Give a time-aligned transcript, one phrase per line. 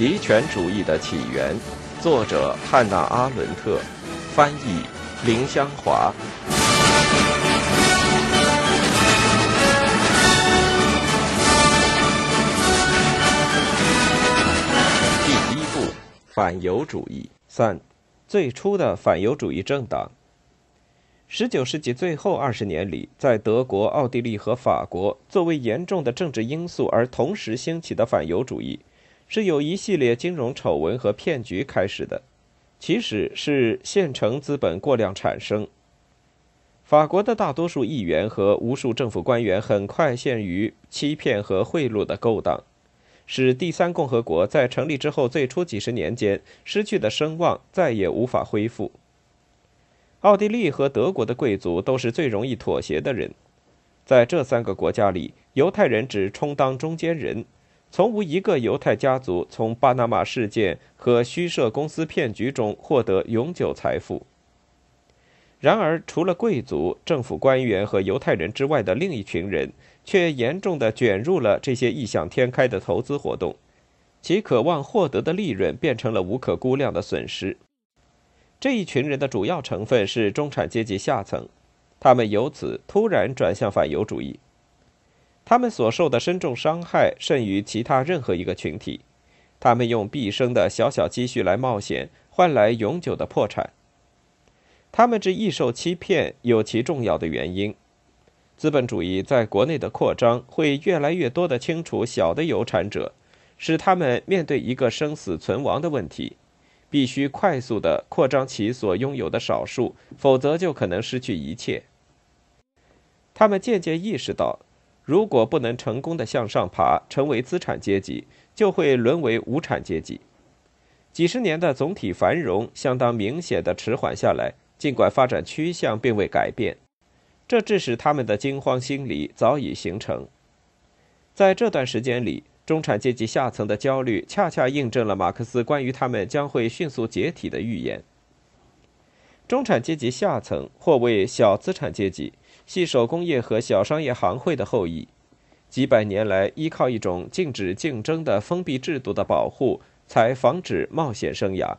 [0.00, 1.54] 极权主义的起源，
[2.00, 3.78] 作者汉娜·阿伦特，
[4.34, 4.82] 翻译
[5.26, 6.10] 林香华。
[15.26, 15.92] 第一部：
[16.28, 17.28] 反犹主义。
[17.46, 17.78] 三、
[18.26, 20.10] 最初的反犹主义政党。
[21.28, 28.80] 十九世纪最后二十年里，在德国、奥地利和法国，作为严重的政治因素而同时兴起的反犹主义，
[29.32, 32.22] 是由一系列金融丑闻和骗局开始的，
[32.80, 35.68] 起始是现成资本过量产生。
[36.82, 42.64] 法国的大多数议员和无数政府官员很快陷于欺骗和贿赂的勾当，
[43.24, 48.90] 使第三共和国在成立之后最初几十年间失去的声望再也无法恢复。
[50.22, 53.30] 奥地利和德国的贵族都是最容易妥协的人，
[54.04, 57.44] 在这三个国家里，犹太人只充当中间人，
[57.90, 64.24] 从无一个犹太家族从巴拿马事件和虚设公司骗局中获得永久财富。
[65.58, 69.72] 然而，除了贵族、政府官员和犹太人之外的另一群人，
[70.04, 73.54] 却严重的卷入了这些异想天开的投资活动，
[74.22, 77.58] 其渴望获得的利润变成了无可估量的损失。
[78.58, 81.46] 这一群人的主要成分是中产阶级下层，
[81.98, 84.38] 他们由此突然转向反犹主义。
[85.50, 89.00] 他们所受的深重伤害甚于其他任何一个群体。
[89.58, 93.70] 他们用毕生的小小积蓄来冒险，换来永久的破产。
[94.92, 97.74] 他们之易受欺骗有其重要的原因：
[98.56, 103.12] 资本主义在国内的扩张会越来越多的清除小的有产者，
[103.58, 106.36] 使他们面对一个生死存亡的问题。
[106.88, 111.82] 必须快速地扩张其所拥有的少数，否则就可能失去一切。
[113.34, 114.60] 他们渐渐意识到，
[115.10, 120.20] 如果不能成功的向上爬，成为资产阶级，就会沦为无产阶级。
[121.12, 126.76] 几十年的总体繁荣相当明显的迟缓下来，尽管发展趋向并未改变。
[127.48, 130.28] 这致使他们的惊慌心理早已形成。
[131.34, 132.44] 在这段时间里。
[132.66, 138.04] 中产阶级下层的焦虑，恰恰印证了马克思关于他们将会迅速解体的预言。
[139.48, 142.32] 中产阶级下层或为小资产阶级，
[142.70, 145.08] 系手工业和小商业行会的后裔，
[145.68, 151.78] 几百年来依靠一种禁止竞争的封闭制度的保护，才防止冒险生涯。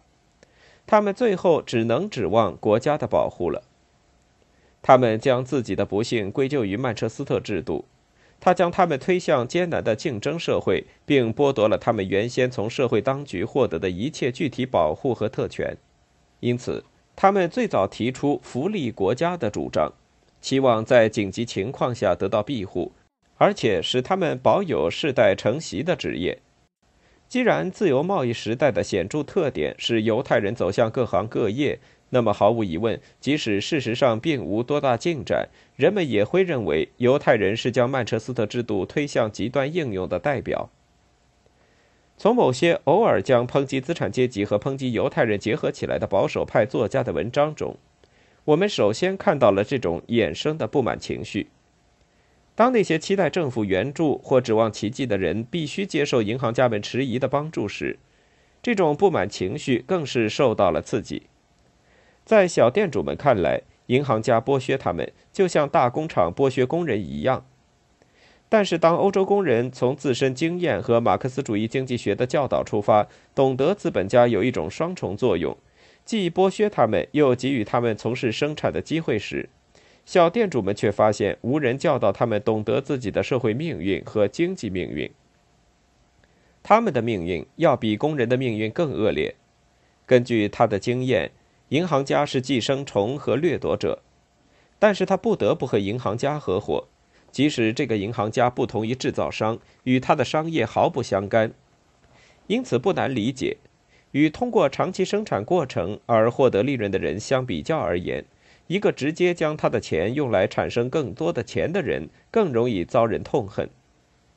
[0.86, 3.64] 他们最后只能指望国家的保护了。
[4.82, 7.86] 他们将自己的不幸归咎于曼彻斯特制度。
[8.42, 15.78] 他将他们推向艰难的竞争社会，并剥夺了他们原先从社会当局获得的一切具体保护和特权。
[16.42, 16.84] 因此，
[17.16, 19.94] 他们最早提出福利国家的主张，
[20.42, 22.92] 期望在紧急情况下得到庇护，
[23.38, 26.40] 而且使他们保有世代承袭的职业。
[27.30, 31.80] 既然自由贸易时代的显著特点是犹太人走向各行各业。
[32.14, 35.48] 那么，毫无疑问，即使事实上并无多大进展，
[35.78, 40.70] 人们也会认为犹太人是将曼彻斯特制度推向极端应用的代表。
[42.18, 47.78] 从某些偶尔将抨击资产阶级和抨击犹太人结合起来的保守派作家的文章中，
[48.46, 51.50] 我们首先看到了这种衍生的不满情绪。
[52.56, 57.98] 当那些期待政府援助或指望奇迹的人必须接受银行家们迟疑的帮助时，
[58.62, 61.24] 这种不满情绪更是受到了刺激。
[62.26, 67.46] 在小店主们看来，银行家剥削他们，就像大工厂剥削工人一样。
[68.50, 75.58] 但是，当欧洲工人从自身经验和马克思主义经济学的教导出发，懂得资本家有一种双重作用，
[76.06, 79.50] 既剥削他们，又给予他们从事生产的机会时，
[80.06, 85.10] 小店主们却发现无人教导他们懂得自己的社会命运和经济命运。
[86.64, 89.36] 他们的命运要比工人的命运更恶劣。
[90.06, 91.32] 根据他的经验。
[91.72, 94.02] 银行家是寄生虫和掠夺者，
[94.78, 96.90] 但是他不得不和银行家合伙，
[97.32, 101.54] 即使这个银行家不同于制造商，与他的商业毫不相干。
[102.48, 103.56] 因此不难理解，
[104.12, 108.26] 与通过长期生产过程而获得利润的人相比较而言，
[108.68, 113.70] 一个直接将他的钱用来产生更多的钱的人，更容易遭人痛恨。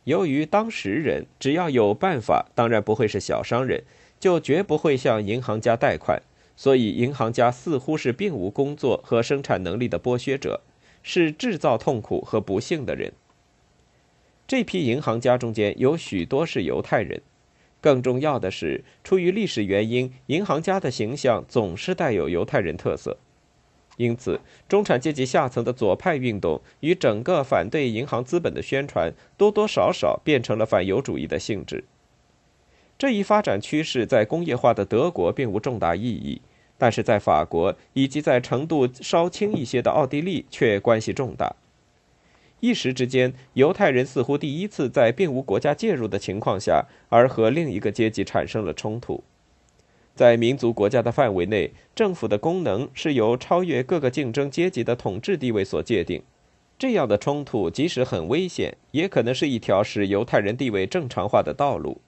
[0.05, 3.85] 由于当时人只要有办法，当然不会是小商人，
[4.21, 6.23] 就绝不会向银行家贷款。
[6.57, 10.61] 所以，银行家似乎是并无工作和生产能力的剥削者，
[11.03, 13.13] 是制造痛苦和不幸的人。
[14.47, 17.23] 这批银行家中间有许多是犹太人。
[17.85, 23.19] 更重要的是，出于历史原因，银行家的形象总是带有犹太人特色。
[23.99, 31.85] 因此，中产阶级下层的左派运动与整个反对银行资本的宣传，多多少少变成了反犹主义的性质。
[32.97, 36.41] 这一发展趋势在工业化的德国并无重大意义，
[36.79, 41.55] 但是在法国以及在程度稍轻一些的奥地利却关系重大。
[42.65, 49.23] 一时之间，犹太人似乎第一次在并无国家介入的情况下，而和另一个阶级产生了冲突。
[50.15, 56.23] 在民族国家的范围内，政府的功能是由超越各个竞争阶级的统治地位所界定。
[56.79, 62.01] 这样的冲突即使很危险，也可能是一条使犹太人地位正常化的道路。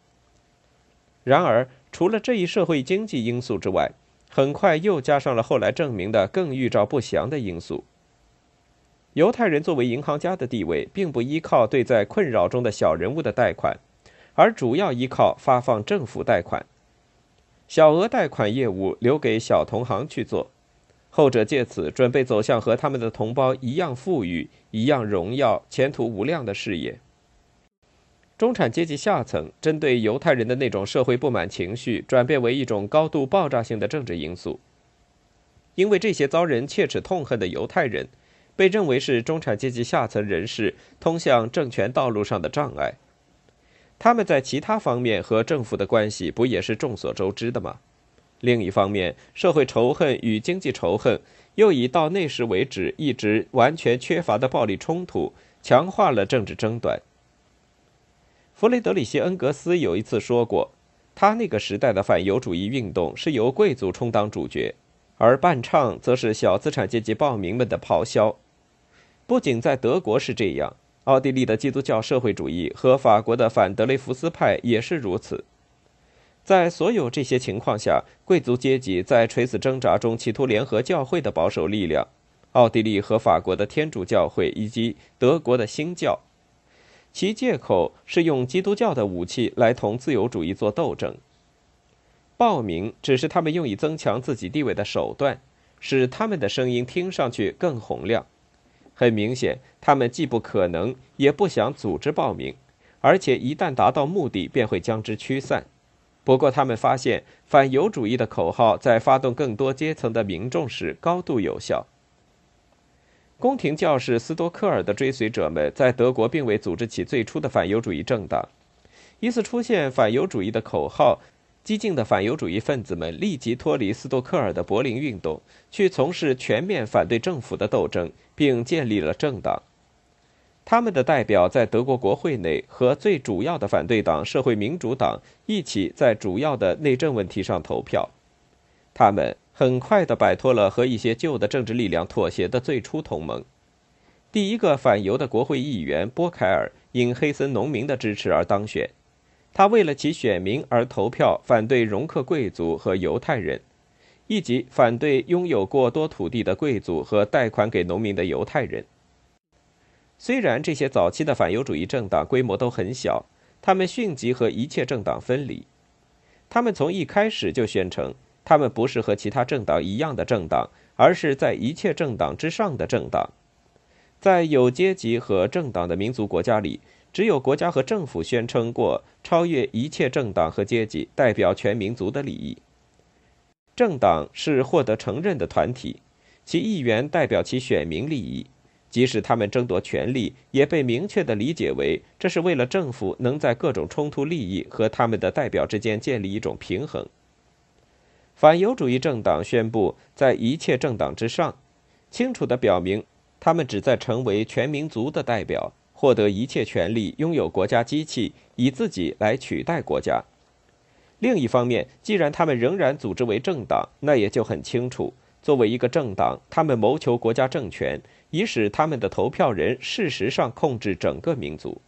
[1.23, 3.93] 然而，除了这一社会经济因素之外，
[4.31, 7.85] 很快又加上了后来证明的更预兆不祥的因素。
[9.17, 13.79] 犹太人作为银行家的地位，并不依靠对在困扰中的小人物的贷款，
[14.35, 16.67] 而主要依靠发放政府贷款。
[17.67, 20.51] 小额贷款业务留给小同行去做，
[21.09, 27.01] 后者借此准备走向和他们的同胞一样富裕、一样荣耀、前途无量的事业。
[28.37, 34.61] 中产阶级下层针对犹太人的那种社会不满情绪，转变为一种高度爆炸性的政治因素。
[35.75, 38.09] 因为这些遭人切齿痛恨的犹太人，
[38.57, 42.95] 被认为是中产阶级下层人士通向政权道路上的障碍。
[43.99, 47.79] 他们在其他方面和政府的关系不也是众所周知的吗？
[48.41, 51.21] 另一方面，社会仇恨与经济仇恨
[51.55, 55.33] 又以到那时为止一直完全缺乏的暴力冲突，
[55.63, 57.01] 强化了政治争端。
[58.55, 60.73] 弗雷德里希·恩格斯有一次说过，
[61.15, 64.75] 他那个时代的反犹主义运动是由贵族充当主角，
[65.17, 68.37] 而伴唱则是小资产阶级暴民们的咆哮。
[69.27, 75.45] 不仅在德国是这样，奥地利的基督教社会主义和法国的反德雷福斯派也是如此。
[76.45, 82.07] 在所有这些情况下，贵族阶级在垂死挣扎中企图联合教会的保守力量，
[82.53, 86.21] 奥地利和法国的天主教会以及德国的新教。
[87.13, 91.17] 其借口是用基督教的武器来同自由主义做斗争。
[92.37, 95.41] 报名只是他们用以增强自己地位的手段，
[95.81, 98.25] 使他们的声音听上去更洪亮。
[98.99, 102.57] 很明显，他们既不可能也不想组织报名，
[103.03, 105.67] 而且一旦达到目的，便会将之驱散。
[106.25, 111.87] 不过，他们发现反犹主义的口号在发动更多阶层的民众时高度有效。
[113.39, 118.49] 宫廷教士斯多克尔的追随者们在德国并未组织起最初的反犹主义政党。
[119.21, 121.21] 一次出现反犹主义的口号，
[121.67, 125.41] 激进的反犹主义分子们立即脱离斯多克尔的柏林运动，
[125.73, 129.61] 去从事全面反对政府的斗争，并建立了政党。
[130.65, 138.11] 他们的代表在德国国会内和最主要的反对党社会民主党一起在主要的内政问题上投票。
[138.95, 139.37] 他们。
[139.59, 143.43] 很快地摆脱了和一些旧的政治力量妥协的最初同盟。
[144.31, 148.91] 第一个反犹的国会议员波凯尔因黑森农民的支持而当选。
[149.57, 153.59] 他为了其选民而投票，反对容克贵族和犹太人，
[154.27, 158.85] 以及反对拥有过多土地的贵族和贷款给农民的犹太人。
[160.19, 163.25] 虽然这些早期的反犹主义政党规模都很小，
[163.63, 165.67] 他们迅即和一切政党分离。
[166.51, 168.13] 他们从一开始就宣称。
[168.45, 173.31] 他们不是和其他政党一样的政党，而是在一切政党之上的政党。
[174.21, 176.81] 在有阶级和政党的民族国家里，
[177.17, 182.59] 只有国家和政府宣称过超越一切政党和阶级，代表全民族的利益。
[183.75, 186.03] 政党是获得承认的团体，
[186.45, 188.45] 其议员代表其选民利益，
[188.91, 197.09] 即使他们争夺权力，也被明确地理解为这是为了政府能在各种冲突利益和他们的代表之间建立一种平衡。
[198.35, 201.57] 反犹主义政党宣布在一切政党之上，
[202.11, 203.03] 清楚地表明，
[203.41, 210.23] 他们旨在成为全民族的代表，获得一切权利，拥有国家机器，以自己来取代国家。
[211.21, 217.99] 另一方面，既然他们仍然组织为政党，那也就很清楚，作为一个政党，他们谋求国家政权，
[218.29, 221.81] 以使他们的投票人事实上控制整个民族。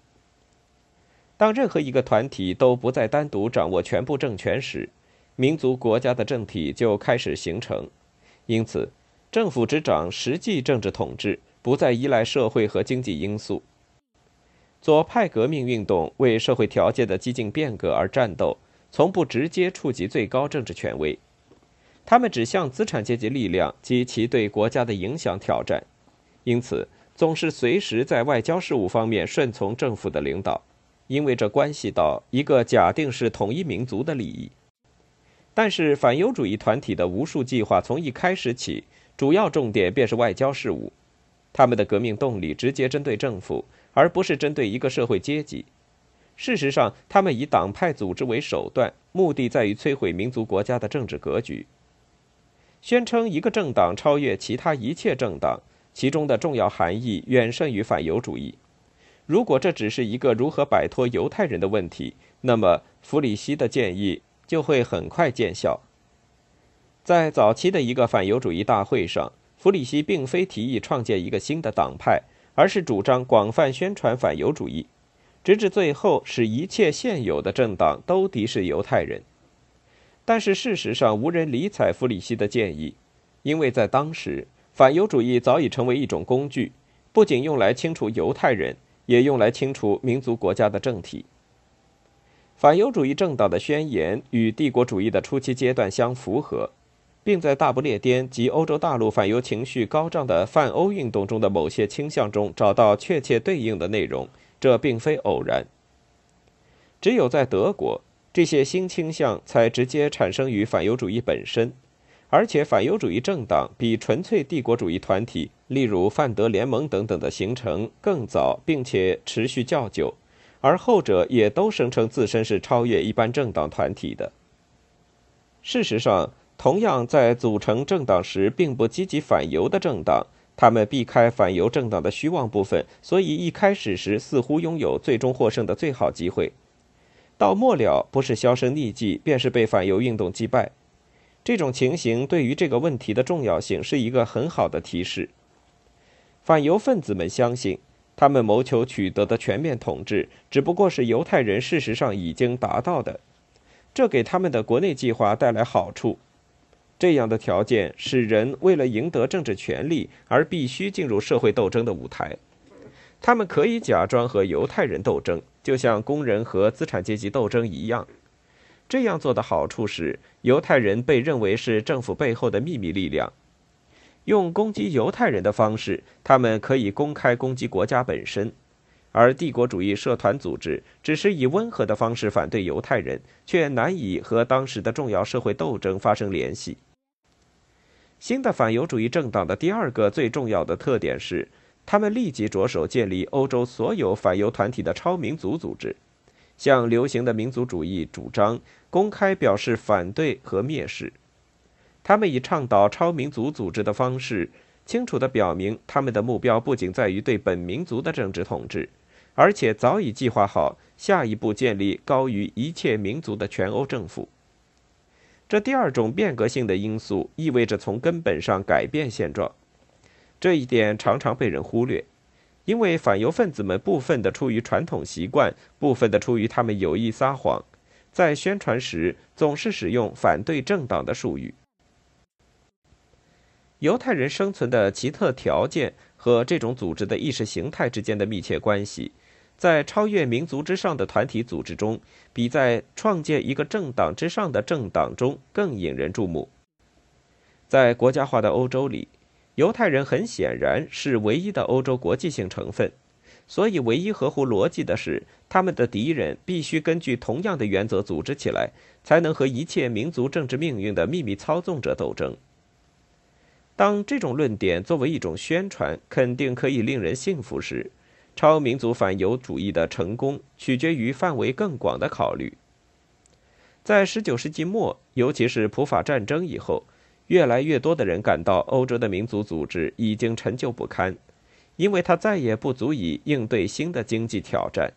[1.36, 4.88] 当任何一个团体都不再单独掌握全部政权时，
[5.36, 7.86] 民族国家的政体就开始形成，
[8.46, 8.90] 因此，
[9.30, 13.62] 政府执掌实际政治统治，不再依赖社会和经济因素。
[14.88, 18.56] 左派革命运动为社会条件的激进变革而战斗，
[18.90, 21.18] 从不直接触及最高政治权威，
[22.06, 25.84] 他们只向资产阶级力量及其对国家的影响挑战，
[26.44, 30.58] 因此总是随时在外交事务方面顺从政府的领导，
[31.08, 34.50] 因为这关系到一个假定是统一民族的利益。
[35.52, 38.84] 但是反犹主义团体的无数计划从一开始起，
[39.18, 40.90] 主要重点便是外交事务。
[41.52, 45.64] 他们的革命动力直接针对政府，而不是针对一个社会阶级。
[46.36, 51.66] 事实上，他们以党派组织为手段，目的在于摧毁民族国家的政治格局。
[52.80, 55.60] 宣称一个政党超越其他一切政党，
[55.92, 58.56] 其中的重要含义远胜于反犹主义。
[59.26, 65.80] 如果这只是一个如何摆脱犹太人的问题，那么弗里希的建议就会很快见效。
[67.02, 72.22] 在早期的一个反犹主义大会上，弗里希并非提议创建一个新的党派，
[72.58, 74.84] 而是主张广泛宣传反犹主义。
[75.44, 79.22] 直至最后，使一切现有的政党都敌视犹太人。
[80.24, 82.96] 但是事实上，无人理睬弗里希的建议，
[83.44, 86.72] 因为在当时，反犹主义早已成为一种工具，
[87.12, 91.24] 不仅用来清除犹太人，也用来清除民族国家的政体。
[92.56, 96.72] 反犹主义政党的宣言与帝国主义的初期阶段相符合，
[97.28, 104.26] 并在大不列颠及欧洲大陆反犹情绪高涨的泛欧运动中的某些倾向中找到确切对应的内容。
[104.58, 105.66] 这并非偶然。
[107.02, 108.00] 只有在德国，
[108.32, 111.74] 这些新倾向才直接产生于反犹主义本身，
[112.30, 120.14] 而且反犹主义政党比纯粹帝国主义团体，例如范德联盟等等的形成更早，并且持续较久，
[120.62, 124.32] 而后者也都声称自身是超越一般政党团体的。
[125.60, 130.26] 事实上，同样在组成政党时并不积极反犹的政党。
[130.56, 136.52] 他们避开反犹政党的虚妄部分，所以一开始时似乎拥有最终获胜的最好机会。
[137.36, 140.72] 到末了，不是销声匿迹，便是被反犹运动击败。
[141.44, 145.30] 这种情形对于这个问题的重要性是一个很好的提示。
[146.42, 147.78] 反犹分子们相信，
[148.16, 153.20] 他们谋求取得的全面统治，只不过是犹太人事实上已经达到的，
[153.94, 156.18] 这给他们的国内计划带来好处。
[156.98, 162.36] 这样的条件使人为了赢得政治权利而必须进入社会斗争的舞台。
[163.20, 168.06] 他们可以假装和犹太人斗争，就像工人和资产阶级斗争一样。
[168.88, 173.32] 这样做的好处是，犹太人被认为是政府背后的秘密力量。
[174.24, 178.52] 用攻击犹太人的方式，他们可以公开攻击国家本身。
[179.12, 186.76] 而帝国主义社团组织只是以温和的方式反对犹太人，却难以和当时的重要社会斗争发生联系。
[188.18, 191.48] 新的反犹主义政党的第二个最重要的特点是，
[191.86, 195.94] 他们立即着手建立欧洲所有反犹团体的超民族组织，
[196.56, 198.58] 向流行的民族主义主张
[198.90, 201.12] 公开表示反对和蔑视。
[202.02, 204.50] 他们以倡导超民族组织的方式，
[204.84, 208.88] 清楚地表明他们的目标不仅在于对本民族的政治统治，
[209.34, 214.28] 而且早已计划好下一步建立高于一切民族的全欧政府。
[215.48, 219.50] 这第二种变革性的因素意味着从根本上改变现状，
[220.38, 222.04] 这一点常常被人忽略，
[222.66, 227.64] 因为反犹分子们部分的出于传统习惯，部分的出于他们有意撒谎，
[228.12, 231.54] 在宣传时总是使用反对政党的术语。
[233.78, 239.12] 犹太人生存的奇特条件和这种组织的意识形态之间的密切关系。
[239.58, 242.00] 在超越民族之上的团体组织中，
[242.32, 246.48] 比在创建一个政党之上的政党中更引人注目。
[247.66, 249.08] 在国家化的欧洲里，
[249.56, 252.92] 犹太人很显然是唯一的欧洲国际性成分，
[253.48, 258.70] 所以唯一合乎逻辑的是，他们的敌人必须根据同样的原则组织起来，
[259.02, 262.36] 才能和一切民族政治命运的秘密操纵者斗争。
[263.74, 267.90] 当这种论点作为一种宣传，肯定可以令人信服时。
[268.38, 272.56] 超民族反犹主义的成功取决于范围更广的考虑。
[273.82, 276.84] 在19世纪末，尤其是普法战争以后，
[277.26, 281.16] 越来越多的人感到欧洲的民族组织已经陈旧不堪，
[281.74, 284.92] 因为它再也不足以应对新的经济挑战。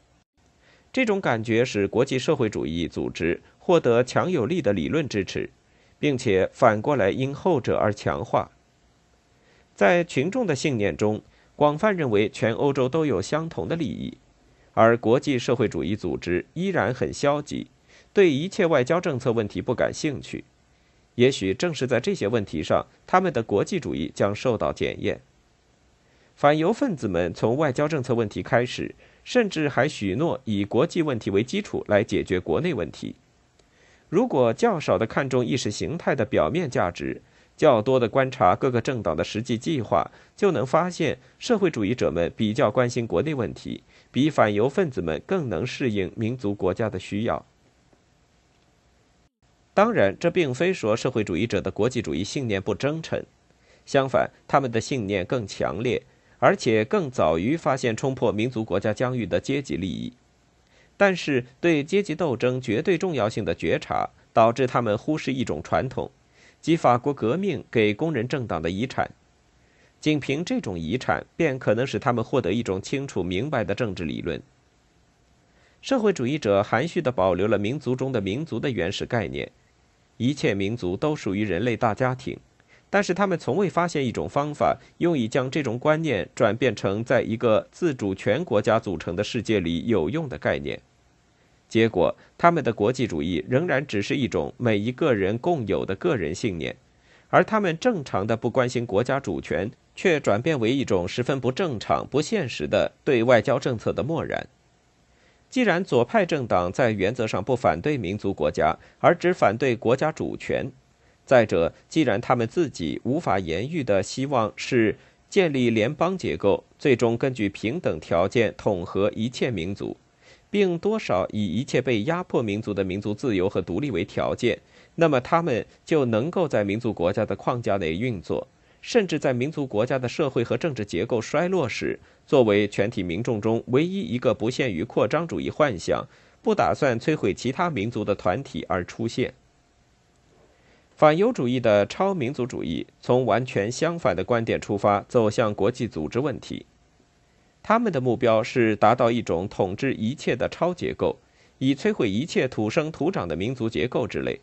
[0.93, 5.49] 这种感觉使国际社会主义组织获得强有力的理论支持，
[5.97, 8.51] 并且反过来因后者而强化。
[9.73, 11.23] 在群众的信念中。
[11.55, 14.17] 广泛认为，全欧洲都有相同的利益，
[14.73, 17.67] 而国际社会主义组织依然很消极，
[18.13, 20.43] 对一切外交政策问题不感兴趣。
[21.15, 25.21] 也许正是在这些问题上，他们的国际主义将受到检验。
[26.35, 33.15] 反犹分子们从外交政策问题开始，甚至还许诺以国际问题为基础来解决国内问题。
[34.09, 37.21] 如果较少的看重意识形态的表面价值，
[37.61, 47.45] 较多的观察各个政党的实际计划，就能发现社会主义者们比较关心国内问题，比反犹分子们更能适应民族国家的需要。
[49.75, 53.23] 当然，这并非说社会主义者的国际主义信念不真诚，
[53.85, 56.01] 相反，他们的信念更强烈，
[56.39, 60.13] 而且更早于发现冲破民族国家疆域的阶级利益。
[60.97, 66.09] 但是对阶级斗争绝对重要性的觉察，导致他们忽视一种传统，
[66.61, 69.09] 即法国革命给工人政党的遗产。
[69.99, 74.41] 仅凭这种遗产，便可能使他们获得一种清楚明白的政治理论。
[75.81, 79.51] 社会主义者含蓄地保留了民族中的民族的原始概念，
[80.17, 82.37] 一切民族都属于人类大家庭，
[82.89, 90.79] 但是他们从未发现一种方法，用以将这种观念转变成在一个自主全国家组成的世界里有用的概念。
[91.71, 96.75] 结果，他们的国际主义仍然只是一种每一个人共有的个人信念，
[97.29, 104.45] 而他们正常的不关心国家主权，却转变为一种十分不正常、不现实的对外交政策的漠然。
[105.49, 110.69] 既然左派政党在原则上不反对民族国家，而只反对国家主权，
[111.25, 114.97] 再者，既然他们自己无法言喻的希望是
[115.29, 119.95] 建立联邦结构，最终根据平等条件统合一切民族，
[120.51, 124.59] 并多少以一切被压迫民族的民族自由和独立为条件，
[124.93, 128.47] 那么他们就能够在民族国家的框架内运作。
[128.81, 136.03] 甚至在民族国家的社会和政治结构衰落时，作为全体民众中唯一一个不限于扩张主义幻想、
[136.41, 139.35] 不打算摧毁其他民族的团体而出现。
[140.95, 146.65] 反犹主义的超民族主义从完全相反的观点出发，走向国际组织问题。
[147.63, 151.17] 他们的目标是达到一种统治一切的超结构，
[151.57, 154.39] 以摧毁一切土生土长的民族结构之类。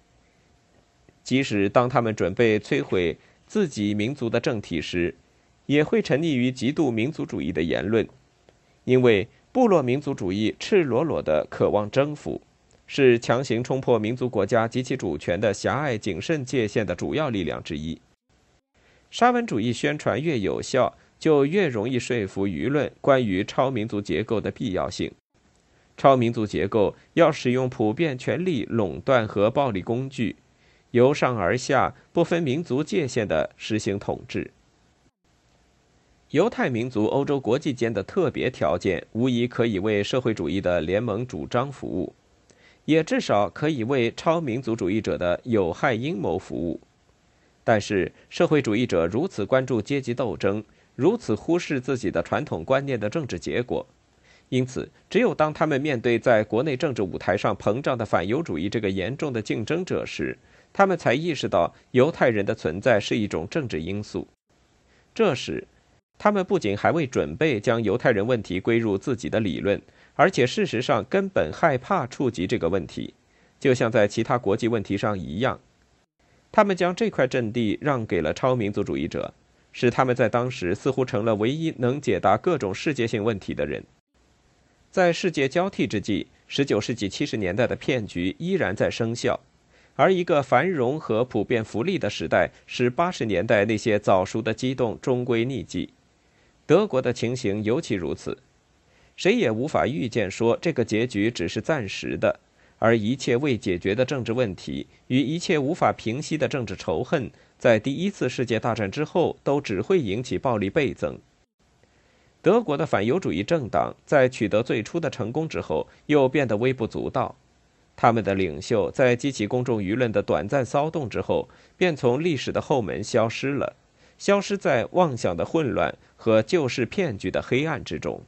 [1.22, 3.18] 即使当他们准备摧毁。
[3.50, 5.14] 自己民族的政体时，
[5.64, 8.06] 也会沉溺于极度民族主义的言论，
[8.84, 12.42] 因为部落民族主义赤裸裸的渴望征服，
[12.86, 17.98] 是强行冲破民族国家及其主权的狭隘谨慎界限的主要力量之一。
[19.10, 25.10] 沙文主义宣传越有效，就越容易说服舆论关于超民族结构的必要性。
[25.96, 30.36] 超民族结构要使用普遍权力垄断和暴力工具。
[30.92, 34.50] 由上而下、不分民族界限的实行统治。
[36.30, 42.14] 犹太民族欧洲国际间的特别条件，无疑可以为社会主义的联盟主张服务，
[42.86, 46.80] 也至少可以为超民族主义者的有害阴谋服务。
[47.62, 50.64] 但是，社会主义者如此关注阶级斗争，
[50.98, 53.86] 如此忽视自己的传统观念的政治结果，
[54.48, 60.36] 因此，只有当他们面对在国内政治舞台上膨胀的反犹主义这个严重的竞争者时，
[60.72, 64.26] 他们才意识到犹太人的存在是一种政治因素。
[65.14, 65.68] 这时，
[66.18, 69.80] 他们不仅还未准备将犹太人问题归入自己的理论，
[70.16, 73.14] 而且事实上根本害怕触及这个问题，
[73.60, 75.60] 就像在其他国际问题上一样。
[76.50, 79.32] 他们将这块阵地让给了超民族主义者，
[79.72, 83.84] 使他们在当时似乎成了唯一能解答各种世界性问题的人。
[84.90, 89.38] 在世界交替之际，19世纪70年代的骗局依然在生效。
[89.96, 95.90] 而一个繁荣和普遍福利的时代，使八十年代那些早熟的激动终归匿迹。
[96.66, 98.38] 德国的情形尤其如此，
[99.16, 102.38] 谁也无法预见说这个结局只是暂时的，
[102.78, 111.18] 而一切未解决的政治问题与一切无法平息的政治仇恨，在第一次世界大战之后都只会引起暴力倍增。
[112.40, 117.34] 德国的反犹主义政党在取得最初的成功之后，又变得微不足道。
[117.96, 123.74] 他们的领袖在激起公众舆论的短暂骚动之后，便从历史的后门消失了，
[124.16, 128.22] 消失在妄想的混乱和旧式骗局的黑暗之中。